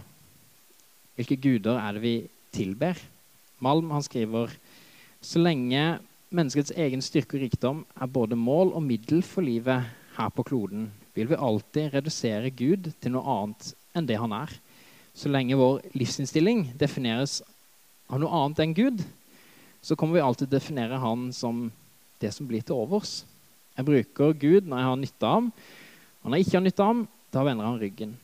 Hvilke 1.14 1.36
guder 1.38 1.76
er 1.78 1.94
det 1.94 2.00
vi 2.02 2.14
tilber? 2.50 2.98
Malm 3.62 3.92
han 3.94 4.02
skriver 4.02 4.50
så 5.22 5.38
lenge 5.38 6.00
menneskets 6.34 6.72
egen 6.74 7.04
styrke 7.06 7.38
og 7.38 7.44
rikdom 7.44 7.84
er 7.94 8.10
både 8.10 8.34
mål 8.34 8.72
og 8.74 8.82
middel 8.82 9.22
for 9.22 9.46
livet 9.46 9.86
her 10.16 10.32
på 10.34 10.42
kloden, 10.48 10.88
vil 11.14 11.30
vi 11.30 11.38
alltid 11.38 11.94
redusere 11.94 12.50
Gud 12.50 12.90
til 12.98 13.14
noe 13.14 13.36
annet 13.36 13.70
enn 13.94 14.10
det 14.10 14.18
han 14.18 14.34
er 14.34 14.56
så 15.14 15.30
lenge 15.30 15.58
vår 15.58 15.84
livsinnstilling 15.94 16.72
defineres 16.78 17.38
av 18.10 18.20
noe 18.20 18.34
annet 18.34 18.62
enn 18.64 18.74
Gud, 18.76 19.04
så 19.84 19.96
kommer 19.96 20.18
vi 20.18 20.24
alltid 20.24 20.48
til 20.48 20.52
å 20.52 20.58
definere 20.58 21.00
han 21.00 21.28
som 21.34 21.68
det 22.22 22.32
som 22.34 22.48
blir 22.48 22.64
til 22.66 22.76
overs. 22.76 23.22
Jeg 23.76 23.86
bruker 23.86 24.36
Gud 24.38 24.68
når 24.68 24.80
jeg 24.80 24.90
har 24.90 25.00
nytte 25.00 25.28
av 25.28 25.38
ham, 25.38 25.50
og 26.22 26.30
når 26.30 26.40
jeg 26.40 26.46
ikke 26.46 26.58
har 26.58 26.64
nytte 26.66 26.84
av 26.84 26.92
ham, 26.92 27.02
da 27.34 27.42
vender 27.46 27.68
han 27.68 27.80
ryggen. 27.80 28.14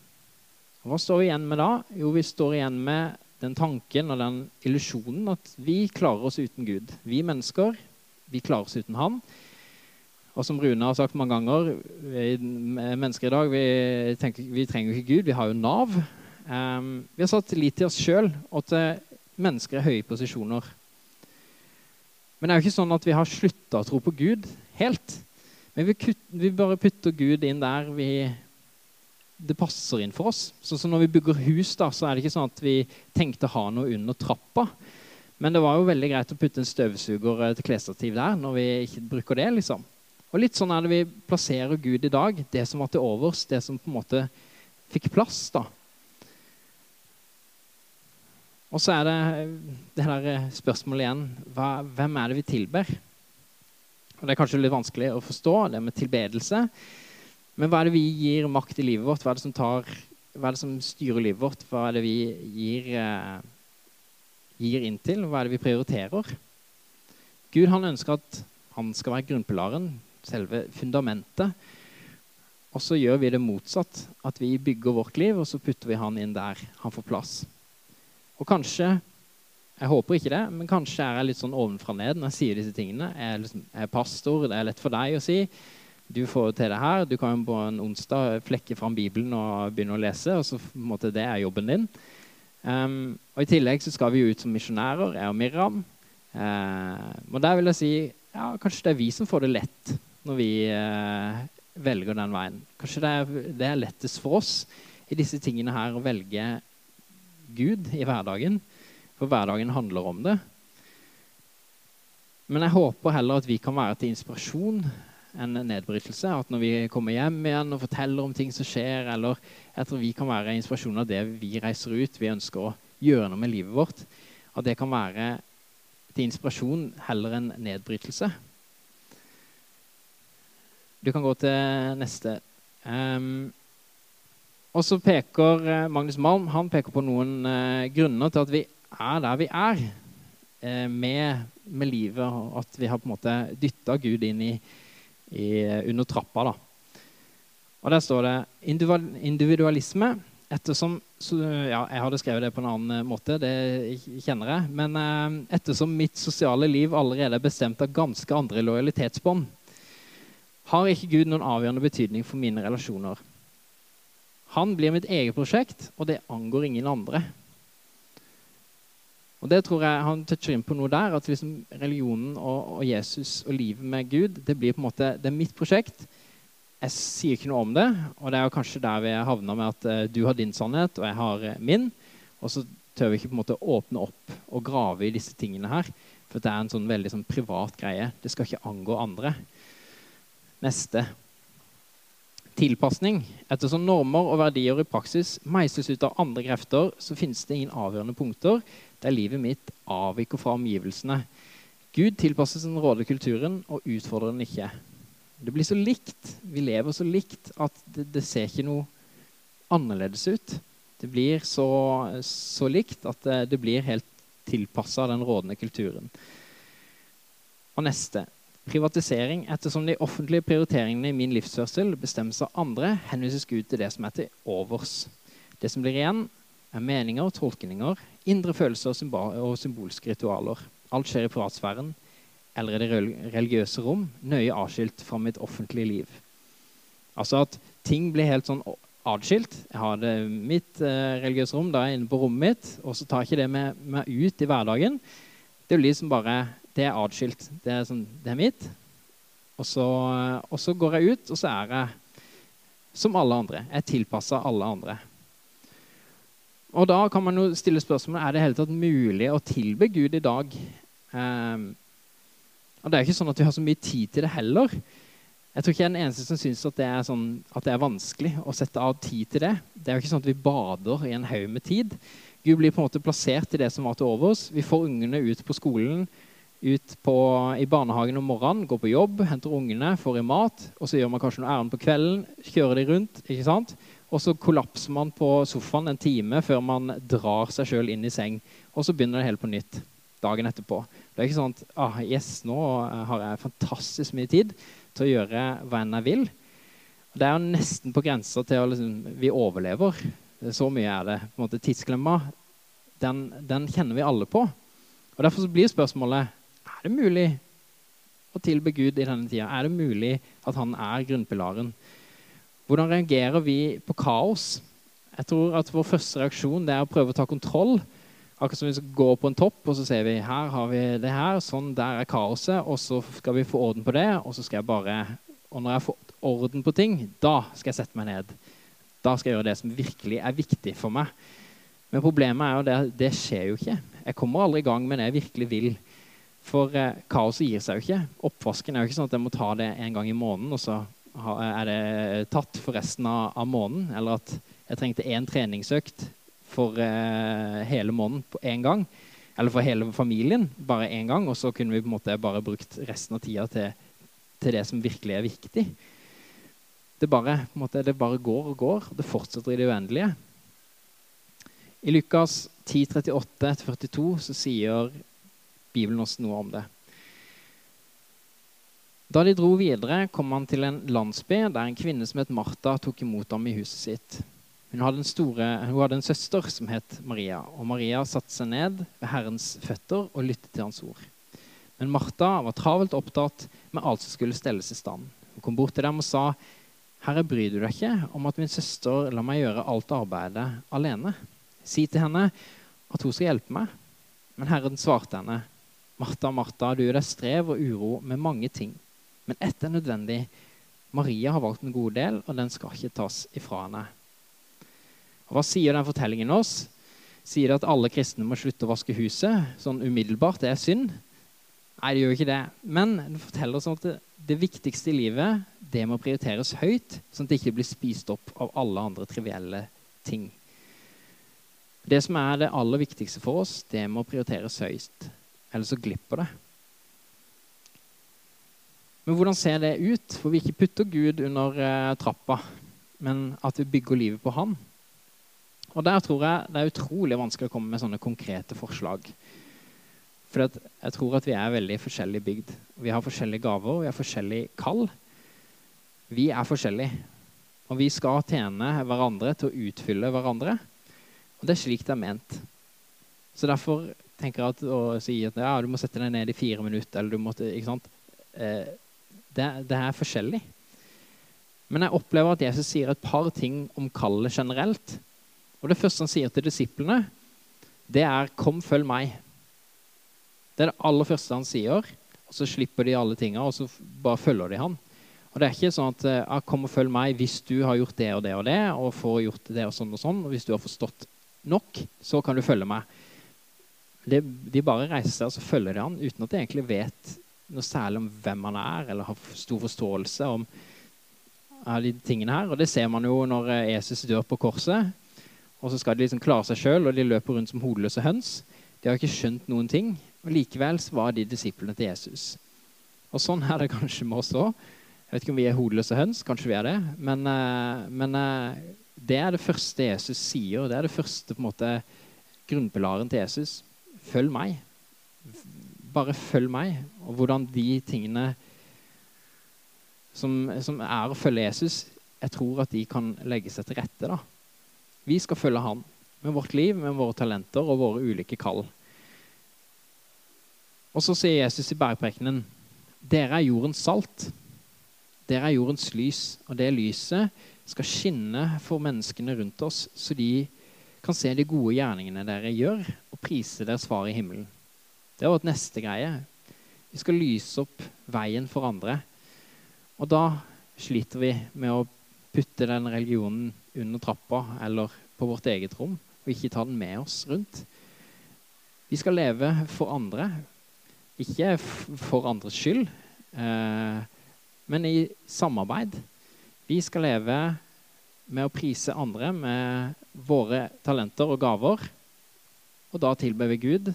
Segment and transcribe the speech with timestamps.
[0.80, 1.70] Og hva står vi igjen med da?
[2.00, 6.66] Jo, vi står igjen med den tanken og den illusjonen at vi klarer oss uten
[6.68, 6.92] Gud.
[7.08, 7.76] Vi mennesker,
[8.30, 9.18] vi klarer oss uten Han.
[10.38, 13.64] Og som Rune har sagt mange ganger, vi mennesker i dag vi,
[14.20, 15.96] tenker, vi trenger ikke Gud, vi har jo Nav.
[16.50, 18.98] Um, vi har satt lit til oss sjøl og til
[19.38, 20.64] mennesker i høye posisjoner.
[22.40, 24.48] Men det er jo ikke sånn at vi har slutta å tro på Gud
[24.80, 25.14] helt.
[25.76, 28.08] Men vi, kutt, vi, bare putter Gud inn der vi,
[29.38, 30.48] det passer inn for oss.
[30.64, 32.76] Sånn som når vi bygger hus, da, så er det ikke sånn at vi
[33.14, 34.66] tenkte å ha noe under trappa.
[35.40, 38.56] Men det var jo veldig greit å putte en støvsuger eh, til klesstativ der når
[38.58, 39.52] vi ikke bruker det.
[39.60, 39.86] liksom.
[40.34, 42.42] Og litt sånn er det vi plasserer Gud i dag.
[42.50, 44.26] Det som var til overs, det som på en måte
[44.90, 45.46] fikk plass.
[45.54, 45.68] da.
[48.70, 49.14] Og så er det
[49.98, 51.22] det der eh, spørsmålet igjen
[51.56, 52.92] hva, hvem er det vi tilber?
[54.20, 56.60] Og Det er kanskje litt vanskelig å forstå, det med tilbedelse.
[57.58, 59.24] Men hva er det vi gir makt i livet vårt?
[59.24, 59.88] Hva er det som, tar,
[60.36, 61.64] hva er det som styrer livet vårt?
[61.70, 62.14] Hva er det vi
[62.54, 63.40] gir, eh,
[64.60, 65.26] gir inn til?
[65.26, 66.30] Hva er det vi prioriterer?
[67.50, 68.42] Gud han ønsker at
[68.76, 69.90] han skal være grunnpilaren,
[70.22, 71.56] selve fundamentet.
[72.70, 74.04] Og så gjør vi det motsatt.
[74.22, 77.32] At vi bygger vårt liv, og så putter vi han inn der han får plass.
[78.40, 78.94] Og kanskje
[79.80, 82.58] jeg håper ikke det, men kanskje er jeg litt sånn ovenfra ned når jeg sier
[82.58, 83.06] disse tingene.
[83.16, 85.38] Jeg er, liksom, jeg er pastor, det er lett for deg å si.
[86.10, 87.06] Du får til det her.
[87.08, 90.36] Du kan jo på en onsdag flekke fram Bibelen og begynne å lese.
[90.36, 91.88] og så på en måte Det er jobben din.
[92.60, 95.80] Um, og I tillegg så skal vi jo ut som misjonærer, jeg og Miriam.
[96.34, 97.92] Uh, og der vil jeg si
[98.34, 99.94] ja, kanskje det er vi som får det lett
[100.28, 101.40] når vi uh,
[101.80, 102.60] velger den veien.
[102.76, 104.66] Kanskje det er, det er lettest for oss
[105.08, 106.50] i disse tingene her å velge
[107.56, 108.58] Gud i hverdagen.
[109.20, 110.38] For hverdagen handler om det.
[112.50, 114.80] Men jeg håper heller at vi kan være til inspirasjon
[115.38, 116.32] enn nedbrytelse.
[116.34, 119.38] At når vi kommer hjem igjen og forteller om ting som skjer, eller
[119.78, 123.40] at vi kan være inspirasjon av det vi reiser ut, vi ønsker å gjøre noe
[123.40, 124.02] med livet vårt,
[124.50, 125.28] at det kan være
[126.10, 128.32] til inspirasjon heller enn nedbrytelse.
[131.00, 132.40] Du kan gå til neste.
[132.84, 133.52] Um,
[134.70, 138.62] og så peker eh, Magnus Malm han peker på noen eh, grunner til at vi
[138.90, 139.80] er der vi er
[140.62, 144.52] eh, med, med, livet, og at vi har på en måte dytta Gud inn i,
[145.34, 145.48] i,
[145.90, 146.50] under trappa.
[146.50, 146.54] da.
[147.80, 148.36] Og Der står det
[149.22, 150.18] individualisme.
[150.50, 150.96] Ettersom
[151.30, 154.70] ja, Jeg hadde skrevet det på en annen måte, det kjenner jeg.
[154.74, 159.46] Men eh, ettersom mitt sosiale liv allerede er bestemt av ganske andre lojalitetsbånd,
[160.70, 163.18] har ikke Gud noen avgjørende betydning for mine relasjoner.
[164.56, 167.22] Han blir mitt eget prosjekt, og det angår ingen andre.
[169.40, 172.82] Og det tror jeg Han toucher inn på noe der, at liksom religionen og, og,
[172.84, 176.04] Jesus og livet med Gud det blir på en måte, det er mitt prosjekt.
[176.80, 177.86] Jeg sier ikke noe om det,
[178.18, 180.96] og det er jo kanskje der vi havna med at uh, du har din sannhet,
[180.96, 181.90] og jeg har uh, min.
[182.40, 182.64] Og så
[182.96, 185.88] tør vi ikke på en måte åpne opp og grave i disse tingene her.
[186.32, 188.10] For det er en sånn veldig sånn privat greie.
[188.22, 189.34] Det skal ikke angå andre.
[190.64, 191.04] Neste
[192.60, 193.22] tilpasning.
[193.50, 197.72] Ettersom normer og verdier i praksis meisles ut av andre krefter, så finnes det ingen
[197.72, 198.60] avgjørende punkter
[199.00, 201.22] der livet mitt avviker fra omgivelsene.
[201.96, 204.68] Gud tilpasses den rådende kulturen og utfordrer den ikke.
[205.40, 208.84] Det blir så likt, vi lever så likt, at det, det ser ikke noe
[209.72, 210.56] annerledes ut.
[211.00, 211.66] Det blir så,
[212.26, 214.04] så likt at det, det blir helt
[214.50, 216.10] tilpassa den rådende kulturen.
[217.78, 218.26] Og neste
[218.70, 219.44] privatisering.
[219.50, 224.06] Ettersom de offentlige prioriteringene i min livsførsel bestemmes av andre, henvises Gud til det som
[224.06, 225.08] er til overs.
[225.60, 226.28] Det som blir igjen,
[226.70, 227.98] er meninger og tolkninger,
[228.30, 230.60] indre følelser og symbolske ritualer.
[230.94, 231.94] Alt skjer i privatsfæren
[232.58, 233.00] eller i det
[233.34, 236.14] religiøse rom, nøye avskilt fra mitt offentlige liv.
[237.18, 238.62] Altså at ting blir helt sånn
[239.06, 239.54] atskilt.
[239.70, 242.96] Jeg har det mitt eh, religiøse rom, da er jeg inne på rommet mitt, og
[242.96, 244.98] så tar jeg ikke det med meg ut i hverdagen.
[245.66, 246.36] Det blir liksom bare
[246.80, 247.48] det er atskilt.
[247.64, 248.68] Det er, sånn, det er mitt.
[249.60, 249.84] Og så,
[250.48, 252.22] og så, går jeg ut, og så er jeg
[253.02, 253.64] som alle andre.
[253.68, 254.96] Jeg er tilpassa alle andre.
[256.70, 260.16] Og da kan man jo stille spørsmålet er det hele tatt mulig å tilbe Gud
[260.16, 260.56] i dag.
[261.12, 261.70] Um,
[262.80, 264.72] og Det er ikke sånn at vi har så mye tid til det heller.
[265.50, 268.32] Jeg tror ikke jeg er den eneste som syns at, sånn, at, det er vanskelig
[268.46, 269.54] å sette av tid til det.
[269.74, 271.96] Det er jo ikke sånn at vi bader i en haug med tid.
[272.46, 274.46] Gud blir på en måte plassert i det som var til overs.
[274.54, 276.06] Vi får ungene ut på skolen
[276.60, 277.14] ut på,
[277.56, 280.66] i barnehagen om morgenen, går på jobb, henter ungene, får i mat.
[280.80, 283.22] Og så gjør man kanskje noe ærend på kvelden, kjører de rundt.
[283.24, 283.72] ikke sant?
[284.10, 288.12] Og så kollapser man på sofaen en time før man drar seg sjøl inn i
[288.12, 288.40] seng.
[288.74, 289.80] Og så begynner det hele på nytt
[290.20, 290.82] dagen etterpå.
[291.14, 292.58] Det er ikke sånn at ah, yes, nå
[293.08, 294.52] har jeg fantastisk mye tid
[294.96, 296.26] til å gjøre hva enn jeg vil.
[297.16, 299.96] Det er jo nesten på grensa til å liksom, vi overlever.
[300.52, 301.16] Så mye er det.
[301.30, 302.18] på en måte Tidsklemma
[303.00, 304.44] den, den kjenner vi alle på.
[305.16, 306.36] Og Derfor blir spørsmålet
[306.80, 307.28] er det mulig
[308.32, 309.48] å tilbe Gud i denne tida.
[309.52, 310.14] Er det mulig
[310.46, 311.72] at han er grunnpilaren?
[312.70, 314.60] Hvordan reagerer vi på kaos?
[315.18, 317.80] Jeg tror at Vår første reaksjon er å prøve å ta kontroll.
[318.40, 320.80] Akkurat som vi skal gå på en topp, og så ser vi her har vi
[321.02, 324.32] det her, sånn der er kaoset, og så skal vi få orden på det, og
[324.32, 325.02] så skal jeg bare
[325.50, 328.28] Og når jeg får orden på ting, da skal jeg sette meg ned.
[329.02, 331.10] Da skal jeg gjøre det som virkelig er viktig for meg.
[331.90, 333.74] Men problemet er jo det det skjer jo ikke.
[334.06, 335.68] Jeg kommer aldri i gang med det jeg virkelig vil.
[336.50, 338.00] For eh, kaoset gir seg jo ikke.
[338.26, 340.62] Oppvasken er jo ikke sånn at jeg må ta det en gang i måneden, og
[340.62, 340.80] så
[341.20, 343.90] er det tatt for resten av, av måneden.
[343.98, 344.34] Eller at
[344.70, 346.08] jeg trengte én treningsøkt
[346.50, 348.84] for eh, hele måneden på én gang.
[349.38, 351.28] Eller for hele familien bare én gang.
[351.30, 353.70] Og så kunne vi på en måte bare brukt resten av tida til,
[354.42, 355.66] til det som virkelig er viktig.
[357.00, 358.90] Det bare, måte, det bare går og går.
[358.90, 360.10] og Det fortsetter i det uendelige.
[361.80, 364.90] I Lukas 10.38-42 så sier
[365.74, 366.64] Bibelen oss noe om det.
[369.10, 372.76] Da de dro videre, kom han til en landsby der en kvinne som het Martha,
[372.78, 374.20] tok imot ham i huset sitt.
[374.70, 378.84] Hun hadde, store, hun hadde en søster som het Maria, og Maria satte seg ned
[378.84, 381.00] ved Herrens føtter og lyttet til hans ord.
[381.80, 385.08] Men Martha var travelt opptatt med alt som skulle stelles i stand.
[385.34, 386.34] Hun kom bort til dem og sa,
[387.02, 391.16] 'Herre, bryr du deg ikke om at min søster lar meg gjøre alt arbeidet alene?'
[391.64, 392.30] Si til henne
[392.94, 393.68] at hun skal hjelpe meg.
[394.36, 395.42] Men Herren svarte henne,
[396.00, 398.72] Martha, Martha, du gjør deg strev og uro med mange ting.
[399.28, 400.22] Men ett er nødvendig.
[400.96, 403.84] Maria har valgt en god del, og den skal ikke tas ifra henne.
[405.28, 406.64] Og Hva sier den fortellingen oss?
[407.22, 409.52] Sier det at alle kristne må slutte å vaske huset?
[409.60, 410.40] Sånn umiddelbart.
[410.42, 410.90] Det er synd?
[411.80, 412.40] Nei, det gjør ikke det.
[412.64, 413.94] Men det forteller oss at det,
[414.32, 418.32] det viktigste i livet det må prioriteres høyt, sånn at det ikke blir spist opp
[418.40, 419.62] av alle andre trivielle
[420.02, 420.26] ting.
[421.86, 425.10] Det som er det aller viktigste for oss, det må prioriteres høyst.
[425.50, 426.28] Ellers så glipper det.
[429.04, 430.16] Men hvordan ser det ut?
[430.20, 432.38] For vi ikke putter Gud under eh, trappa,
[433.02, 434.54] men at vi bygger livet på Han.
[435.74, 439.06] Og Der tror jeg det er utrolig vanskelig å komme med sånne konkrete forslag.
[440.30, 442.50] For jeg tror at vi er veldig forskjellig bygd.
[442.82, 444.84] Vi har forskjellige gaver, vi har forskjellig kall.
[446.10, 447.00] Vi er forskjellige.
[447.70, 450.56] Og vi skal tjene hverandre til å utfylle hverandre.
[451.38, 452.38] Og det er slik det er ment.
[453.34, 453.88] Så derfor
[454.20, 457.16] tenker at å si at ja, du må sette deg ned i fire minutter, eller
[457.16, 457.88] du måtte, ikke sant?
[458.34, 458.68] Eh,
[459.34, 460.40] det, det, er forskjellig.
[461.70, 464.96] Men jeg opplever at Jesus sier et par ting om kallet generelt.
[465.60, 467.04] Og det første han sier til disiplene,
[467.90, 469.16] det er 'kom, følg meg'.
[470.56, 471.82] Det er det aller første han sier.
[472.28, 473.66] Og så slipper de alle tinga, og så
[474.02, 474.78] bare følger de han.
[475.30, 477.76] Og det er ikke sånn at ja, «Ah, 'kom og følg meg' hvis du har
[477.76, 480.30] gjort det og det og det, og får gjort det og sånn og sånn, og
[480.30, 481.06] hvis du har forstått
[481.46, 482.82] nok, så kan du følge meg.
[484.08, 487.16] Det, de bare reiser seg og så følger de han uten at de egentlig vet
[487.50, 490.46] noe særlig om hvem han er, eller har stor forståelse om
[491.66, 492.50] av de tingene her.
[492.50, 494.92] Og det ser man jo når eh, Jesus dør på korset.
[495.60, 498.40] Og så skal de liksom klare seg sjøl, og de løper rundt som hodeløse høns.
[498.80, 499.92] De har ikke skjønt noen ting.
[500.24, 502.34] Og likevel var de disiplene til Jesus.
[503.10, 504.54] Og sånn er det kanskje med oss òg.
[505.10, 506.76] Jeg vet ikke om vi er hodeløse høns, kanskje vi er det.
[507.02, 508.60] Men, eh, men eh,
[508.94, 510.68] det er det første Jesus sier.
[510.70, 511.72] Det er det første på en måte,
[512.50, 513.60] grunnpilaren til Jesus.
[514.10, 514.58] Følg meg.
[515.94, 516.80] Bare følg meg.
[517.06, 518.32] Og hvordan de tingene
[520.16, 521.78] som, som er å følge Jesus,
[522.20, 524.10] jeg tror at de kan legge seg til rette.
[524.10, 524.18] da.
[525.06, 525.84] Vi skal følge han
[526.20, 528.64] med vårt liv, med våre talenter og våre ulike kall.
[530.90, 532.42] Og så sier Jesus i bergprekenen
[533.00, 534.26] dere er jordens salt.
[535.30, 536.40] Dere er jordens lys.
[536.50, 537.30] Og det lyset
[537.70, 540.48] skal skinne for menneskene rundt oss, så de
[541.00, 542.82] kan se de gode gjerningene dere gjør,
[543.20, 544.46] prise deres far i himmelen.
[545.18, 546.12] Det er vårt neste greie.
[546.90, 548.98] Vi skal lyse opp veien for andre.
[550.00, 550.24] Og da
[550.80, 551.88] sliter vi med å
[552.32, 557.02] putte den religionen under trappa eller på vårt eget rom, og ikke ta den med
[557.02, 557.62] oss rundt.
[558.90, 560.30] Vi skal leve for andre,
[561.20, 562.88] ikke for andres skyld,
[563.36, 564.00] eh,
[564.70, 565.98] men i samarbeid.
[566.66, 567.38] Vi skal leve
[568.30, 571.82] med å prise andre med våre talenter og gaver.
[572.90, 573.92] Og da tilber vi Gud.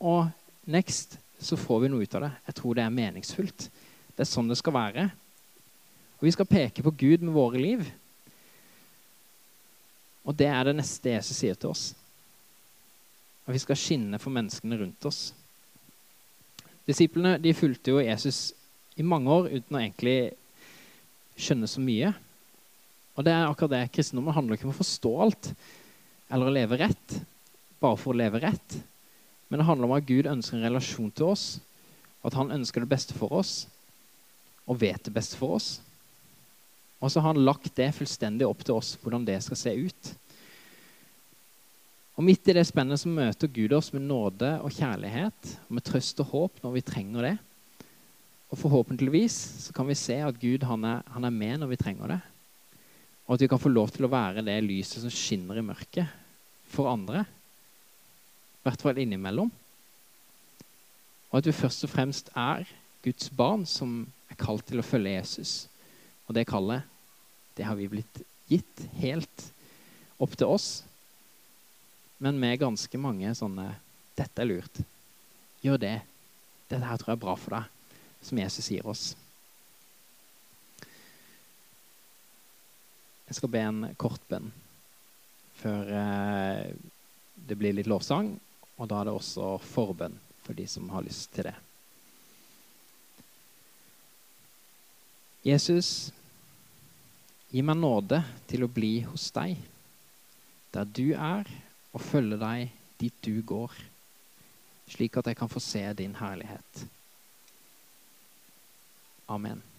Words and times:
Og 0.00 0.28
next 0.70 1.18
så 1.40 1.56
får 1.58 1.84
vi 1.84 1.90
noe 1.92 2.04
ut 2.04 2.14
av 2.18 2.26
det. 2.26 2.32
Jeg 2.50 2.58
tror 2.60 2.76
det 2.76 2.84
er 2.84 2.94
meningsfullt. 2.94 3.66
Det 4.14 4.24
er 4.24 4.28
sånn 4.28 4.50
det 4.50 4.58
skal 4.60 4.76
være. 4.76 5.08
Og 6.20 6.28
vi 6.28 6.34
skal 6.34 6.48
peke 6.48 6.84
på 6.84 6.92
Gud 7.00 7.24
med 7.24 7.34
våre 7.34 7.60
liv. 7.60 7.84
Og 10.28 10.36
det 10.36 10.50
er 10.52 10.68
det 10.68 10.76
neste 10.76 11.14
Jesus 11.14 11.40
sier 11.40 11.56
til 11.56 11.72
oss. 11.72 11.84
At 13.46 13.54
vi 13.56 13.62
skal 13.62 13.78
skinne 13.80 14.20
for 14.20 14.32
menneskene 14.34 14.78
rundt 14.82 15.08
oss. 15.08 15.30
Disiplene 16.86 17.38
de 17.40 17.54
fulgte 17.56 17.94
jo 17.94 18.02
Jesus 18.04 18.50
i 19.00 19.06
mange 19.06 19.32
år 19.32 19.48
uten 19.54 19.76
å 19.76 19.80
egentlig 19.80 20.18
skjønne 21.40 21.68
så 21.70 21.80
mye. 21.82 22.12
Og 23.16 23.24
det 23.24 23.32
er 23.32 23.48
akkurat 23.48 23.72
det. 23.72 23.82
Kristendommen 23.94 24.36
handler 24.36 24.58
ikke 24.58 24.68
om 24.68 24.74
å 24.74 24.80
forstå 24.80 25.14
alt 25.24 25.52
eller 26.30 26.46
å 26.46 26.54
leve 26.54 26.78
rett 26.78 27.16
bare 27.80 27.98
for 27.98 28.12
å 28.12 28.20
leve 28.20 28.40
rett. 28.42 28.78
Men 29.48 29.60
det 29.60 29.66
handler 29.66 29.88
om 29.88 29.96
at 29.96 30.06
Gud 30.06 30.28
ønsker 30.30 30.58
en 30.58 30.68
relasjon 30.68 31.10
til 31.10 31.32
oss, 31.32 31.44
at 32.22 32.36
han 32.36 32.52
ønsker 32.54 32.84
det 32.84 32.92
beste 32.92 33.16
for 33.16 33.32
oss 33.40 33.64
og 34.70 34.78
vet 34.82 35.02
det 35.02 35.14
beste 35.14 35.38
for 35.40 35.56
oss. 35.56 35.80
Og 37.00 37.10
så 37.10 37.22
har 37.22 37.32
han 37.32 37.44
lagt 37.44 37.72
det 37.78 37.88
fullstendig 37.96 38.46
opp 38.46 38.62
til 38.62 38.76
oss, 38.76 38.92
hvordan 39.00 39.24
det 39.26 39.40
skal 39.42 39.58
se 39.58 39.72
ut. 39.72 40.10
Og 42.20 42.26
Midt 42.26 42.50
i 42.52 42.54
det 42.54 42.66
spennet 42.68 43.00
så 43.00 43.08
møter 43.08 43.48
Gud 43.48 43.72
oss 43.72 43.88
med 43.94 44.04
nåde 44.04 44.52
og 44.60 44.74
kjærlighet, 44.76 45.54
og 45.66 45.78
med 45.78 45.86
trøst 45.86 46.20
og 46.20 46.34
håp 46.34 46.60
når 46.62 46.76
vi 46.76 46.84
trenger 46.84 47.26
det. 47.30 47.36
Og 48.50 48.60
forhåpentligvis 48.60 49.36
så 49.64 49.74
kan 49.74 49.88
vi 49.88 49.96
se 49.96 50.18
at 50.26 50.38
Gud 50.42 50.66
han 50.68 50.84
er, 50.84 51.02
han 51.14 51.24
er 51.24 51.32
med 51.32 51.62
når 51.62 51.72
vi 51.72 51.80
trenger 51.80 52.12
det. 52.12 52.20
Og 53.26 53.36
at 53.36 53.44
vi 53.44 53.48
kan 53.50 53.62
få 53.62 53.72
lov 53.72 53.94
til 53.94 54.04
å 54.04 54.12
være 54.12 54.44
det 54.44 54.58
lyset 54.66 55.00
som 55.00 55.14
skinner 55.14 55.58
i 55.58 55.64
mørket 55.64 56.10
for 56.68 56.90
andre. 56.90 57.24
I 58.60 58.68
hvert 58.68 58.82
fall 58.84 58.98
innimellom. 59.00 59.50
Og 61.30 61.38
at 61.38 61.46
vi 61.46 61.54
først 61.56 61.86
og 61.86 61.92
fremst 61.92 62.28
er 62.36 62.66
Guds 63.04 63.30
barn 63.32 63.64
som 63.68 64.02
er 64.28 64.36
kalt 64.40 64.66
til 64.68 64.82
å 64.82 64.84
følge 64.84 65.14
Jesus. 65.14 65.54
Og 66.28 66.36
det 66.36 66.48
kallet, 66.50 66.84
det 67.56 67.64
har 67.64 67.78
vi 67.78 67.88
blitt 67.88 68.20
gitt 68.50 68.84
helt 69.00 69.46
opp 70.20 70.36
til 70.36 70.52
oss. 70.52 70.68
Men 72.20 72.36
med 72.40 72.60
ganske 72.60 72.98
mange 73.00 73.32
sånne 73.34 73.72
'Dette 74.18 74.42
er 74.42 74.50
lurt. 74.50 74.82
Gjør 75.64 75.78
det. 75.80 76.02
Dette 76.68 76.84
her 76.84 76.96
tror 77.00 77.14
jeg 77.14 77.16
er 77.16 77.24
bra 77.24 77.34
for 77.40 77.56
deg', 77.56 77.96
som 78.20 78.38
Jesus 78.38 78.64
sier 78.64 78.86
oss. 78.86 79.16
Jeg 83.30 83.38
skal 83.38 83.48
be 83.48 83.62
en 83.62 83.94
kort 83.96 84.20
bønn 84.28 84.52
før 85.60 85.90
eh, 85.94 86.72
det 87.48 87.56
blir 87.58 87.72
litt 87.72 87.86
lovsang. 87.86 88.34
Og 88.80 88.88
da 88.88 89.00
er 89.00 89.10
det 89.10 89.14
også 89.14 89.58
forbønn 89.62 90.16
for 90.40 90.56
de 90.56 90.64
som 90.68 90.88
har 90.90 91.04
lyst 91.04 91.28
til 91.36 91.50
det. 91.50 91.56
Jesus, 95.44 96.10
gi 97.52 97.62
meg 97.64 97.78
nåde 97.80 98.20
til 98.48 98.64
å 98.64 98.72
bli 98.72 99.00
hos 99.08 99.28
deg, 99.36 99.56
der 100.72 100.88
du 100.88 101.12
er, 101.16 101.48
og 101.92 102.04
følge 102.04 102.36
deg 102.40 102.76
dit 103.00 103.24
du 103.24 103.40
går, 103.44 103.72
slik 104.90 105.16
at 105.16 105.30
jeg 105.30 105.38
kan 105.40 105.50
få 105.50 105.62
se 105.64 105.82
din 105.96 106.16
herlighet. 106.20 106.84
Amen. 109.30 109.69